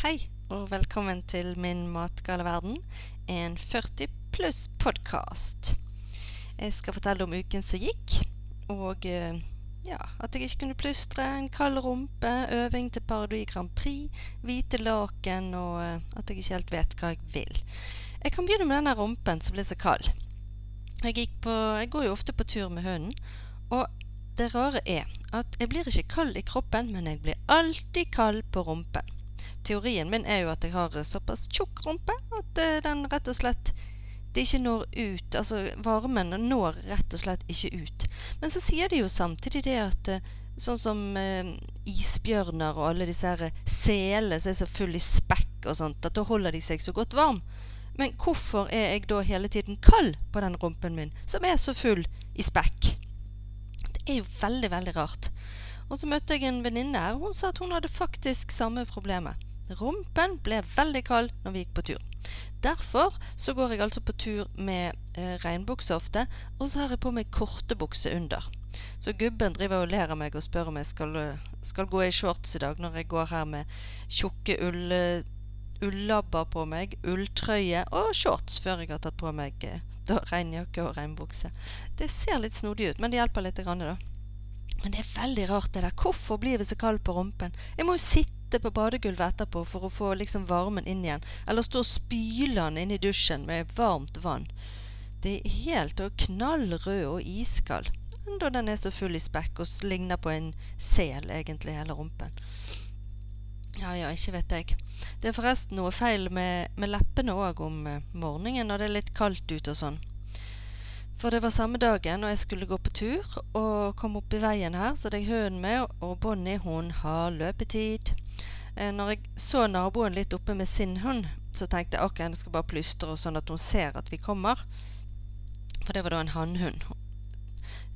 [0.00, 0.16] Hei,
[0.48, 2.78] og velkommen til min matgale verden,
[3.28, 5.74] en 40 pluss podkast.
[6.56, 8.14] Jeg skal fortelle om uken som gikk,
[8.72, 9.36] og eh,
[9.84, 12.32] ja, at jeg ikke kunne plystre, en kald rumpe,
[12.62, 17.12] øving til Paradis Grand Prix, hvite laken, og eh, at jeg ikke helt vet hva
[17.12, 17.62] jeg vil.
[18.24, 20.08] Jeg kan begynne med denne rumpen som ble så kald.
[21.04, 23.12] Jeg, på, jeg går jo ofte på tur med hunden,
[23.68, 23.84] og
[24.40, 25.04] det rare er
[25.36, 29.09] at jeg blir ikke kald i kroppen, men jeg blir alltid kald på rumpen.
[29.66, 33.36] Teorien min er jo at jeg har såpass tjukk rumpe at uh, den rett og
[33.36, 33.72] slett
[34.34, 35.36] det ikke når ut.
[35.36, 38.06] Altså varmen når rett og slett ikke ut.
[38.42, 41.52] Men så sier de jo samtidig det at uh, sånn som eh,
[41.88, 46.16] isbjørner og alle disse her selene som er så fulle i spekk og sånt, at
[46.16, 47.40] da holder de seg så godt varm.
[47.98, 51.74] Men hvorfor er jeg da hele tiden kald på den rumpen min, som er så
[51.76, 52.04] full
[52.34, 52.92] i spekk?
[53.90, 55.30] Det er jo veldig, veldig rart.
[55.90, 59.49] Og så møtte jeg en venninne her, hun sa at hun hadde faktisk samme problemet.
[59.78, 62.06] Rumpen ble veldig kald når vi gikk på tur.
[62.64, 66.26] Derfor så går jeg altså på tur med eh, regnbukse ofte,
[66.58, 68.50] og så har jeg på meg korte bukser under.
[69.00, 71.16] Så gubben driver og ler av meg og spør om jeg skal,
[71.66, 73.78] skal gå i shorts i dag, når jeg går her med
[74.12, 74.92] tjukke ull,
[75.80, 79.80] ullabber på meg, ulltrøye og shorts før jeg har tatt på meg eh,
[80.32, 81.50] regnjakke og regnbukse.
[81.98, 83.96] Det ser litt snodig ut, men det hjelper litt, grann, da.
[84.82, 85.96] Men det er veldig rart, det der.
[86.02, 87.56] Hvorfor blir vi så kalde på rumpen?
[87.76, 91.24] Jeg må jo sitte på badegulvet etterpå for å få liksom varmen inn igjen.
[91.46, 94.48] Eller stå og spyle den inne i dusjen med varmt vann.
[95.20, 97.90] Det er helt og knallrød og iskald.
[98.26, 102.32] Enda den er så full i spekk og ligner på en sel, egentlig, hele rumpen.
[103.80, 104.76] Ja ja, ikke vet jeg.
[105.20, 108.96] Det er forresten noe feil med, med leppene òg om eh, morgenen når det er
[108.96, 110.00] litt kaldt ute og sånn.
[111.20, 114.38] For det var samme dagen, og jeg skulle gå på tur og kom opp i
[114.40, 118.14] veien her, så hadde jeg hønen med, og Bonnie hun har løpetid.
[118.76, 122.40] Eh, når jeg så naboen litt oppe med sin hund, så tenkte jeg ok, jeg
[122.40, 124.64] skal bare plystre sånn at hun ser at vi kommer.
[125.84, 126.88] For det var da en hannhund.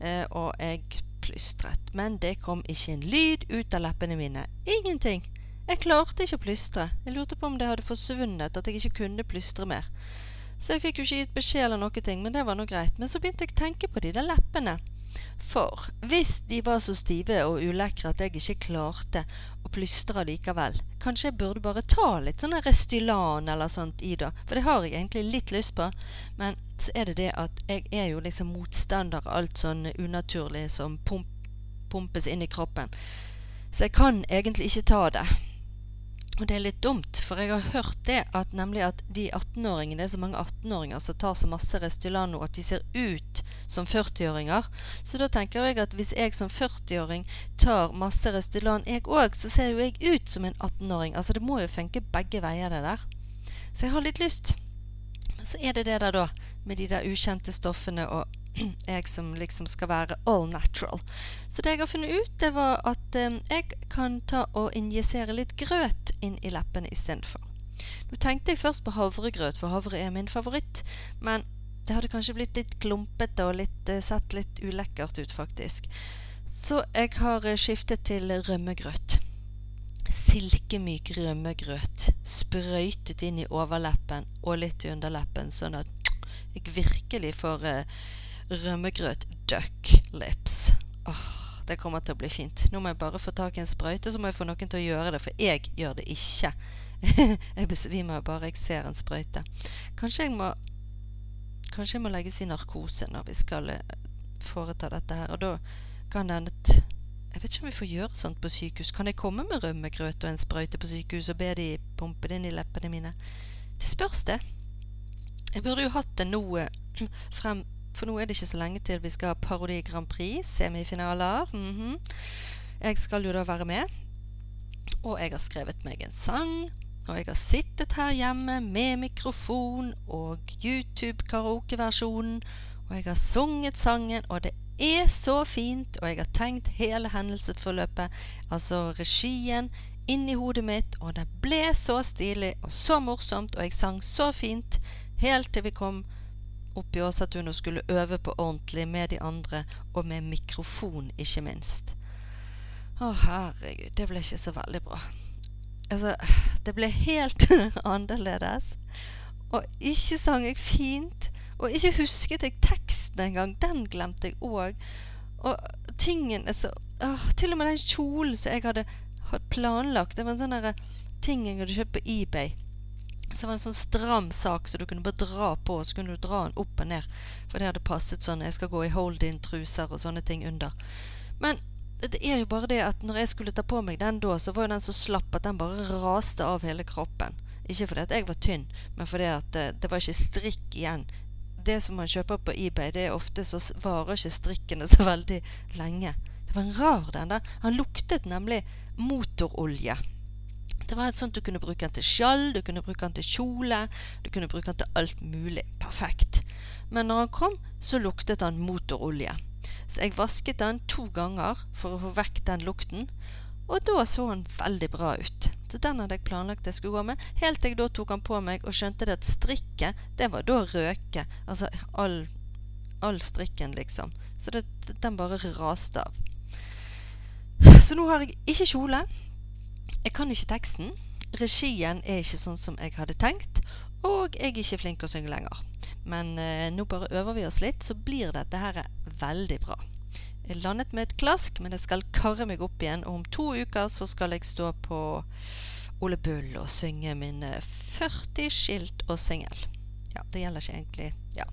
[0.04, 1.94] Eh, og jeg plystret.
[1.96, 4.44] Men det kom ikke en lyd ut av leppene mine.
[4.68, 5.24] Ingenting.
[5.64, 6.90] Jeg klarte ikke å plystre.
[7.06, 9.88] Jeg lurte på om det hadde forsvunnet, at jeg ikke kunne plystre mer.
[10.58, 12.98] Så jeg fikk jo ikke gitt beskjed eller noe, men det var nå greit.
[12.98, 14.78] Men så begynte jeg å tenke på de der leppene.
[15.44, 19.24] For hvis de var så stive og ulekre at jeg ikke klarte
[19.64, 24.32] å plystre likevel, kanskje jeg burde bare ta litt sånn Restylan eller sånt i da.
[24.46, 25.90] For det har jeg egentlig litt lyst på.
[26.40, 30.66] Men så er det det at jeg er jo liksom motstander av alt sånn unaturlig
[30.72, 31.28] som pump,
[31.92, 32.90] pumpes inn i kroppen.
[33.70, 35.26] Så jeg kan egentlig ikke ta det.
[36.40, 40.00] Og det er litt dumt, for jeg har hørt det at nemlig at de 18-åringene
[40.00, 43.86] Det er så mange 18-åringer som tar så masse Restylano at de ser ut som
[43.86, 44.66] 40-åringer.
[45.06, 47.22] Så da tenker jeg at hvis jeg som 40-åring
[47.56, 51.14] tar masse Restylan jeg òg, så ser jo jeg ut som en 18-åring.
[51.14, 53.06] Altså det må jo funke begge veier, det der.
[53.70, 54.56] Så jeg har litt lyst.
[55.36, 56.28] Men så er det det der, da,
[56.66, 58.26] med de der ukjente stoffene og
[58.94, 61.00] jeg som liksom skal være all natural.
[61.50, 65.36] Så det jeg har funnet ut, det var at eh, jeg kan ta og injisere
[65.36, 67.42] litt grøt inn i leppene istedenfor.
[68.10, 70.84] Nå tenkte jeg først på havregrøt, for havre er min favoritt.
[71.20, 71.42] Men
[71.84, 75.88] det hadde kanskje blitt litt klumpete og litt, eh, sett litt ulekkert ut, faktisk.
[76.54, 79.18] Så jeg har eh, skiftet til rømmegrøt.
[80.14, 86.12] Silkemyk rømmegrøt sprøytet inn i overleppen og litt i underleppen, sånn at
[86.54, 87.96] jeg virkelig får eh,
[88.50, 90.72] rømmegrøt duck lips.
[91.08, 91.24] Åh,
[91.68, 92.66] det kommer til å bli fint.
[92.72, 94.80] Nå må jeg bare få tak i en sprøyte, så må jeg få noen til
[94.80, 96.52] å gjøre det, for jeg gjør det ikke.
[97.58, 99.44] jeg besvimer bare jeg ser en sprøyte.
[100.00, 100.54] Kanskje jeg må
[101.74, 103.94] Kanskje jeg må legges i narkose når vi skal eh,
[104.46, 105.32] foreta dette her.
[105.34, 105.56] Og da
[106.12, 106.52] kan det hende
[107.34, 108.92] Jeg vet ikke om vi får gjøre sånt på sykehus.
[108.94, 111.66] Kan jeg komme med rømmegrøt og en sprøyte på sykehus og be de
[111.98, 113.10] pumpe det inn i leppene mine?
[113.74, 114.38] Det spørs, det.
[115.50, 116.70] Jeg burde jo hatt det nå eh,
[117.40, 120.46] frem for nå er det ikke så lenge til vi skal ha Parodi Grand Prix,
[120.46, 121.46] semifinaler.
[121.52, 121.98] Mm -hmm.
[122.80, 123.84] Jeg skal jo da være med.
[125.02, 126.70] Og jeg har skrevet meg en sang.
[127.08, 132.42] Og jeg har sittet her hjemme med mikrofon og YouTube-karaokeversjonen.
[132.88, 135.98] Og jeg har sunget sangen, og det er så fint.
[136.02, 138.08] Og jeg har tenkt hele hendelsesforløpet,
[138.50, 139.70] altså regien,
[140.08, 140.96] inn i hodet mitt.
[141.00, 144.80] Og det ble så stilig og så morsomt, og jeg sang så fint
[145.16, 146.04] helt til vi kom
[146.76, 151.44] opp oss at hun skulle øve på ordentlig med de andre, og med mikrofon, ikke
[151.46, 151.94] minst.
[153.00, 155.00] Å, herregud, det ble ikke så veldig bra.
[155.92, 156.14] Altså,
[156.66, 157.46] det ble helt
[157.94, 158.74] annerledes.
[159.54, 161.30] Og ikke sang jeg fint.
[161.58, 163.54] Og ikke husket jeg teksten engang.
[163.62, 164.78] Den glemte jeg òg.
[165.44, 165.58] Og
[166.00, 166.72] tingen altså,
[167.04, 168.86] åh, Til og med den kjolen som jeg hadde
[169.50, 170.16] planlagt.
[170.16, 170.84] Det var en sånn
[171.24, 172.54] ting jeg hadde kjøpt på eBay.
[173.34, 175.96] Så det var en sånn stram sak så du kunne bare dra på, og så
[175.96, 177.06] kunne du dra den opp og ned.
[177.50, 178.44] For det hadde passet sånn.
[178.46, 180.70] Jeg skal gå i hold-in-truser og sånne ting under.
[181.42, 181.58] Men
[181.98, 184.54] det er jo bare det at når jeg skulle ta på meg den da, så
[184.54, 187.34] var jo den så slapp at den bare raste av hele kroppen.
[187.66, 188.64] Ikke fordi at jeg var tynn,
[188.94, 191.06] men fordi at det, det var ikke strikk igjen.
[191.64, 195.40] Det som man kjøper på eBay, det er ofte så varer ikke strikkene så veldig
[195.80, 196.12] lenge.
[196.46, 197.54] Det var en rar den der.
[197.64, 198.60] Han luktet nemlig
[199.00, 199.96] motorolje.
[200.88, 203.26] Det var et sånt Du kunne bruke den til skjall, du kunne bruke den til
[203.26, 203.84] kjole,
[204.24, 205.64] du kunne bruke den til alt mulig.
[205.80, 206.42] Perfekt.
[206.90, 209.32] Men når han kom, så luktet han motorolje.
[209.88, 213.08] Så jeg vasket den to ganger for å få vekk den lukten.
[213.68, 215.48] Og da så han veldig bra ut.
[215.72, 218.24] Så den hadde jeg planlagt jeg skulle gå med, helt til jeg da tok han
[218.24, 221.24] på meg og skjønte det at strikket, det var da røke.
[221.48, 222.20] Altså all,
[223.02, 224.12] all strikken, liksom.
[224.38, 224.66] Så det,
[225.02, 226.20] den bare raste av.
[227.80, 229.00] Så nå har jeg ikke kjole.
[230.04, 230.92] Jeg kan ikke teksten.
[231.40, 233.62] Regien er ikke sånn som jeg hadde tenkt.
[234.04, 235.62] Og jeg er ikke flink å synge lenger.
[236.04, 238.82] Men eh, nå bare øver vi oss litt, så blir dette her
[239.22, 239.78] veldig bra.
[240.44, 243.06] Jeg landet med et klask, men jeg skal karre meg opp igjen.
[243.08, 245.00] Og om to uker så skal jeg stå på
[246.04, 249.68] Ole Bull og synge min 40 skilt og singel.
[250.12, 251.48] Ja, det gjelder ikke egentlig Ja.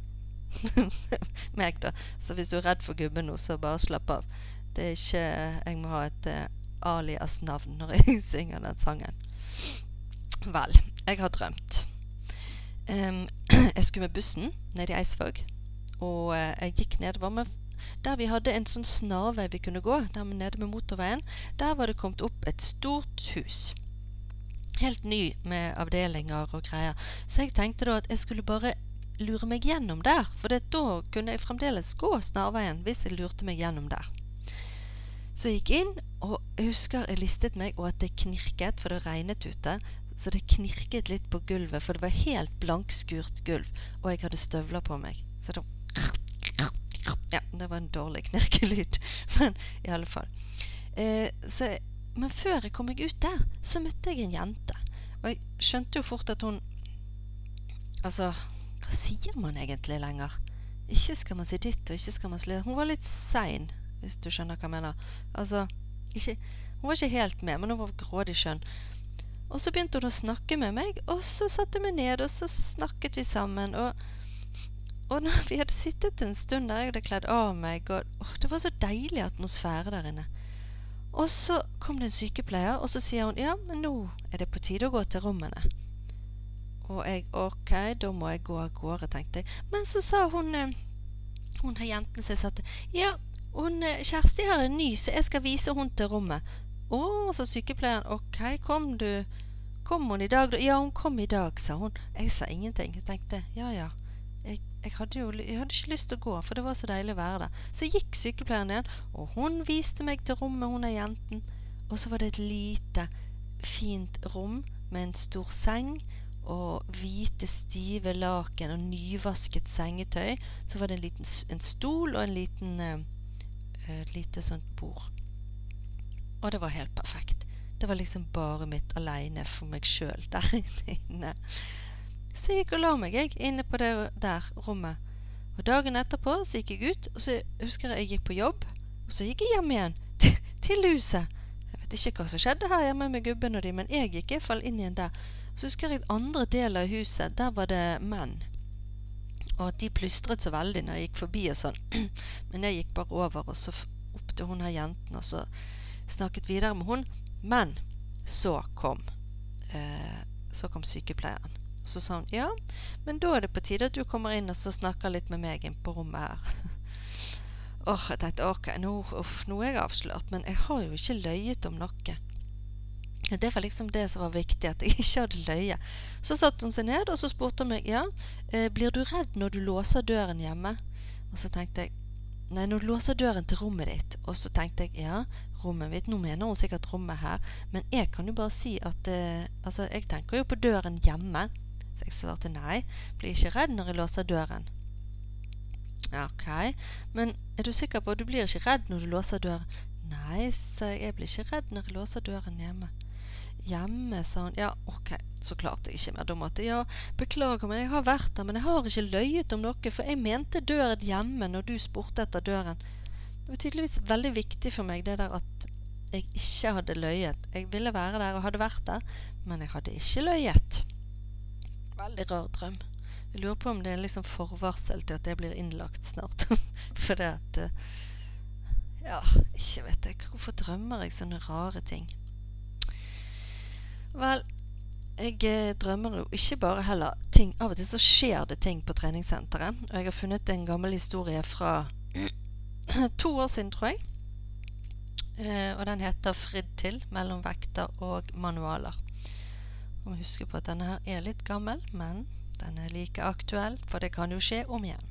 [1.60, 1.94] meg, da.
[2.20, 4.28] Så hvis du er redd for gubben nå, så bare slapp av.
[4.76, 5.24] Det er ikke
[5.72, 6.28] Jeg må ha et
[6.82, 9.24] uh, alias-navn når jeg synger den sangen.
[10.46, 11.88] Vel, jeg har drømt.
[12.90, 13.28] Um,
[13.78, 15.44] jeg skulle med bussen ned i Eidsvåg,
[16.00, 17.58] og uh, jeg gikk nedover med
[18.06, 21.24] der vi hadde en sånn snarvei vi kunne gå, der nede med motorveien,
[21.58, 23.74] der var det kommet opp et stort hus.
[24.82, 26.98] Helt ny med avdelinger og greier.
[27.28, 28.74] Så jeg tenkte da at jeg skulle bare
[29.22, 30.30] lure meg gjennom der.
[30.42, 34.08] For da kunne jeg fremdeles gå snarveien hvis jeg lurte meg gjennom der.
[35.34, 35.92] Så jeg gikk inn,
[36.22, 39.78] og jeg husker jeg listet meg, og at det knirket, for det regnet ute.
[40.20, 43.70] Så det knirket litt på gulvet, for det var helt blankskurt gulv.
[44.04, 45.18] Og jeg hadde støvler på meg.
[45.42, 45.66] Så det
[47.32, 49.00] ja, det var en dårlig knirkelyd.
[49.40, 50.28] Men i alle fall.
[50.96, 51.72] Eh, så,
[52.16, 54.78] men før jeg kom meg ut der, så møtte jeg en jente.
[55.22, 56.62] Og jeg skjønte jo fort at hun
[58.02, 58.32] Altså,
[58.82, 60.34] hva sier man egentlig lenger?
[60.90, 63.68] Ikke skal man si ditt, og ikke skal man si Hun var litt sein,
[64.02, 65.12] hvis du skjønner hva jeg mener.
[65.34, 65.68] Altså,
[66.14, 66.38] ikke,
[66.82, 68.64] Hun var ikke helt med, men hun var grådig skjønn.
[69.52, 72.48] Og så begynte hun å snakke med meg, og så satte meg ned, og så
[72.50, 73.76] snakket vi sammen.
[73.76, 73.94] og
[75.12, 78.36] og når vi hadde sittet en stund der jeg hadde kledd av meg og, oh,
[78.40, 80.24] Det var så deilig atmosfære der inne.
[81.12, 83.92] Og så kom det en sykepleier, og så sier hun ja, men nå
[84.32, 85.66] er det på tide å gå til rommene.
[86.88, 89.60] Og jeg ok, da må jeg gå av gårde, tenkte jeg.
[89.74, 90.72] Men så sa hun eh,
[91.60, 92.64] hun her jenten som satt
[92.96, 93.12] Ja,
[93.54, 96.52] hun, eh, Kjersti her er ny, så jeg skal vise hun til rommet.
[96.92, 97.00] Å,
[97.36, 98.08] sa sykepleieren.
[98.12, 99.24] Ok, kom du.
[99.88, 100.60] Kom hun i dag, da?
[100.60, 101.96] Ja, hun kom i dag, sa hun.
[102.18, 102.96] Jeg sa ingenting.
[102.96, 103.90] Jeg tenkte ja, ja
[104.44, 106.90] jeg, jeg, hadde jo jeg hadde ikke lyst til å gå, for det var så
[106.90, 107.66] deilig å være der.
[107.76, 111.44] Så gikk sykepleieren igjen, og hun viste meg til rommet, hun er jenten.
[111.90, 113.08] Og så var det et lite,
[113.62, 114.62] fint rom
[114.92, 115.94] med en stor seng
[116.50, 120.40] og hvite, stive laken og nyvasket sengetøy.
[120.66, 122.80] Så var det en liten en stol og en liten
[123.88, 125.10] uh, lite sånt bord.
[126.42, 127.46] Og det var helt perfekt.
[127.82, 130.48] Det var liksom bare mitt aleine for meg sjøl der
[130.96, 131.34] inne.
[132.34, 133.92] Så jeg gikk og la meg, jeg, inne på det
[134.22, 135.02] der rommet.
[135.58, 138.66] Og dagen etterpå så gikk jeg ut, og så husker jeg jeg gikk på jobb.
[139.06, 139.98] Og så gikk jeg hjem igjen,
[140.66, 141.38] til, huset.
[141.72, 144.38] Jeg vet ikke hva som skjedde her hjemme med gubben og de, men jeg gikk
[144.38, 145.14] i fall inn igjen der.
[145.56, 148.38] Så husker jeg andre del av huset, der var det menn.
[149.62, 151.78] Og at de plystret så veldig når jeg gikk forbi og sånn.
[152.52, 153.74] Men jeg gikk bare over, og så
[154.18, 155.46] opp til hun her jenten, og så
[156.10, 157.06] snakket videre med hun.
[157.42, 157.78] Men
[158.26, 159.02] så kom
[159.74, 161.58] eh, Så kom sykepleieren.
[161.84, 162.50] Så sa hun ja,
[163.06, 165.42] men da er det på tide at du kommer inn og så snakker litt med
[165.42, 166.52] meg inn på rommet her.
[167.90, 171.00] Åh, oh, jeg tenkte ok, nå, uff, nå er jeg avslørt, men jeg har jo
[171.00, 172.18] ikke løyet om noe.
[173.40, 175.78] Det var liksom det som var viktig, at jeg ikke hadde løye.
[176.22, 178.04] Så satte hun seg ned, og så spurte hun meg ja,
[178.52, 180.76] eh, blir du redd når du låser døren hjemme.
[181.32, 181.94] Og så tenkte jeg
[182.52, 184.18] nei, når du låser døren til rommet ditt.
[184.26, 185.24] Og så tenkte jeg ja,
[185.64, 186.10] rommet mitt.
[186.12, 187.40] Nå mener hun sikkert rommet her,
[187.72, 191.48] men jeg kan jo bare si at eh, altså, jeg tenker jo på døren hjemme.
[191.96, 192.82] Så jeg svarte nei,
[193.20, 194.68] blir ikke redd når jeg låser døren.
[196.12, 196.48] Ok,
[197.16, 199.68] men er du sikker på at du blir ikke redd når du låser døren?
[200.12, 202.90] Nei, jeg, jeg blir ikke redd når jeg låser døren hjemme.
[203.68, 204.56] Hjemme, sa han.
[204.58, 206.28] Ja, ok, så klarte jeg ikke mer.
[206.30, 206.80] Da måtte ja,
[207.20, 210.22] beklager, men jeg har vært der, men jeg har ikke løyet om noe, for jeg
[210.22, 212.82] mente døren hjemme når du spurte etter døren.
[213.46, 215.68] Det var tydeligvis veldig viktig for meg, det der at
[216.12, 217.50] jeg ikke hadde løyet.
[217.56, 219.04] Jeg ville være der og hadde vært der,
[219.48, 220.82] men jeg hadde ikke løyet.
[222.02, 222.80] Veldig rar drøm.
[223.32, 226.48] Jeg lurer på om det er liksom forvarsel til at jeg blir innlagt snart.
[227.04, 227.92] For det at eh,
[229.06, 229.22] Ja,
[229.56, 230.18] ikke vet jeg.
[230.34, 232.10] Hvorfor drømmer jeg sånne rare ting?
[234.14, 234.44] Vel,
[235.22, 238.82] jeg eh, drømmer jo ikke bare heller ting Av og til så skjer det ting
[238.84, 239.84] på treningssenteret.
[239.90, 241.88] Og jeg har funnet en gammel historie fra
[243.22, 244.02] to år siden, tror jeg.
[245.40, 248.98] Eh, og den heter 'Fridd til mellom vekter og manualer'.
[250.06, 252.28] Og husk på at denne her er litt gammel, men
[252.60, 255.08] den er like aktuell, for det kan jo skje om igjen.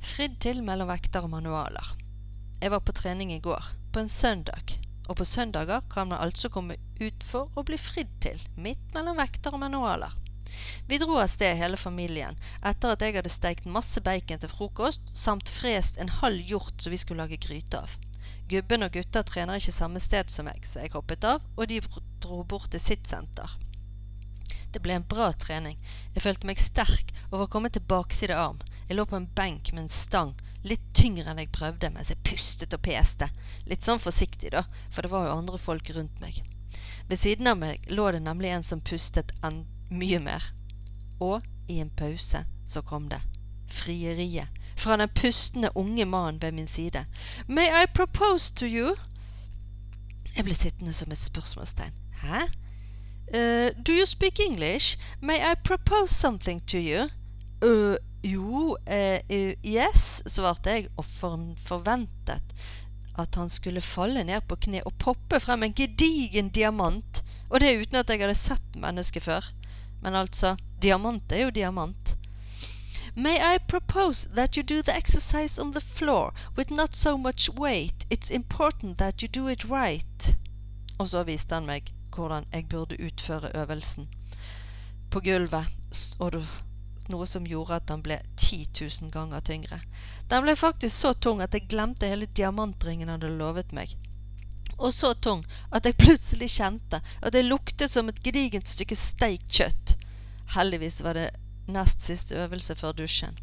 [0.00, 1.96] Fridd til mellom vekter og manualer.
[2.60, 4.83] Jeg var på trening i går, på en søndag.
[5.08, 9.18] Og på søndager kan man altså komme ut for å bli fridd til, midt mellom
[9.20, 10.14] vekter og manualer.
[10.88, 15.02] Vi dro av sted hele familien etter at jeg hadde steikt masse bacon til frokost,
[15.16, 17.96] samt frest en halv hjort som vi skulle lage gryte av.
[18.48, 21.80] Gubben og gutta trener ikke samme sted som meg, så jeg hoppet av, og de
[22.22, 23.56] dro bort til sitt senter.
[24.74, 25.78] Det ble en bra trening.
[26.14, 28.58] Jeg følte meg sterk og var kommet til bakside arm.
[28.88, 30.34] Jeg lå på en benk med en stang,
[30.64, 33.28] litt tyngre enn jeg prøvde, mens jeg pustet og peste.
[33.68, 36.40] Litt sånn forsiktig, da, for det var jo andre folk rundt meg.
[37.08, 40.50] Ved siden av meg lå det nemlig en som pustet enn mye mer.
[41.20, 43.20] Og i en pause så kom det.
[43.70, 44.48] Frieriet.
[44.76, 47.04] Fra den pustende unge mannen ved min side.
[47.46, 48.96] May I propose to you?
[50.34, 51.94] Jeg ble sittende som et spørsmålstegn.
[52.24, 52.40] Hæ?
[53.34, 54.98] Uh, do you speak English?
[55.20, 57.08] May I propose something to you?
[57.62, 59.20] Uh, jo, eh,
[59.64, 62.54] yes, svarte jeg, og forventet
[63.14, 67.76] at han skulle falle ned på kne og poppe frem en gedigen diamant, og det
[67.82, 69.50] uten at jeg hadde sett mennesket før.
[70.02, 72.16] Men altså, diamant er jo diamant.
[73.14, 77.48] May I propose that you do the exercise on the floor with not so much
[77.48, 78.06] weight?
[78.10, 80.34] It's important that you do it right.
[80.98, 84.08] Og så viste han meg hvordan jeg burde utføre øvelsen.
[85.10, 85.66] På gulvet,
[86.18, 86.42] og
[87.12, 89.80] noe som gjorde at den ble 10 000 ganger tyngre.
[90.28, 93.96] Den ble faktisk så tung at jeg glemte hele diamantringen han hadde lovet meg.
[94.78, 99.50] Og så tung at jeg plutselig kjente at det luktet som et gedigent stykke steikt
[99.52, 99.96] kjøtt.
[100.56, 101.30] Heldigvis var det
[101.66, 103.38] nest siste øvelse før dusjen.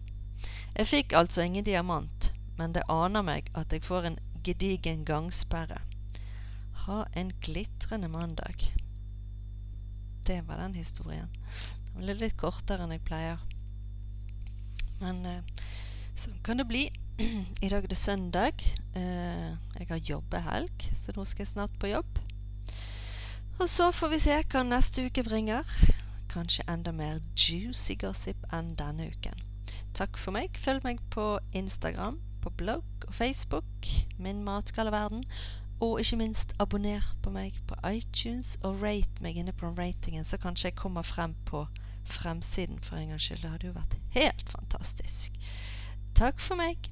[0.76, 5.82] Jeg fikk altså ingen diamant, men det aner meg at jeg får en gedigen gangsperre.
[6.86, 8.74] Ha en glitrende mandag.
[10.28, 11.30] Det var den historien.
[11.98, 13.42] Ble litt kortere enn jeg pleier.
[15.02, 15.68] Men eh,
[16.20, 16.88] sånn kan det bli.
[17.66, 18.64] I dag er det søndag.
[18.98, 22.22] Eh, jeg har jobbehelg, så nå skal jeg snart på jobb.
[23.62, 25.68] Og så får vi se hva neste uke bringer.
[26.32, 29.44] Kanskje enda mer juicy gossip enn denne uken.
[29.98, 30.56] Takk for meg.
[30.58, 31.26] Følg meg på
[31.58, 33.90] Instagram, på blogg og Facebook.
[34.18, 35.26] Min matgalleverden.
[35.82, 40.38] Og ikke minst, abonner på meg på iTunes, og rate meg inne på ratingen, så
[40.38, 41.66] kanskje jeg kommer frem på
[42.06, 43.42] fremsiden for en gangs skyld.
[43.42, 45.38] Det hadde jo vært helt fantastisk.
[46.18, 46.92] Takk for meg.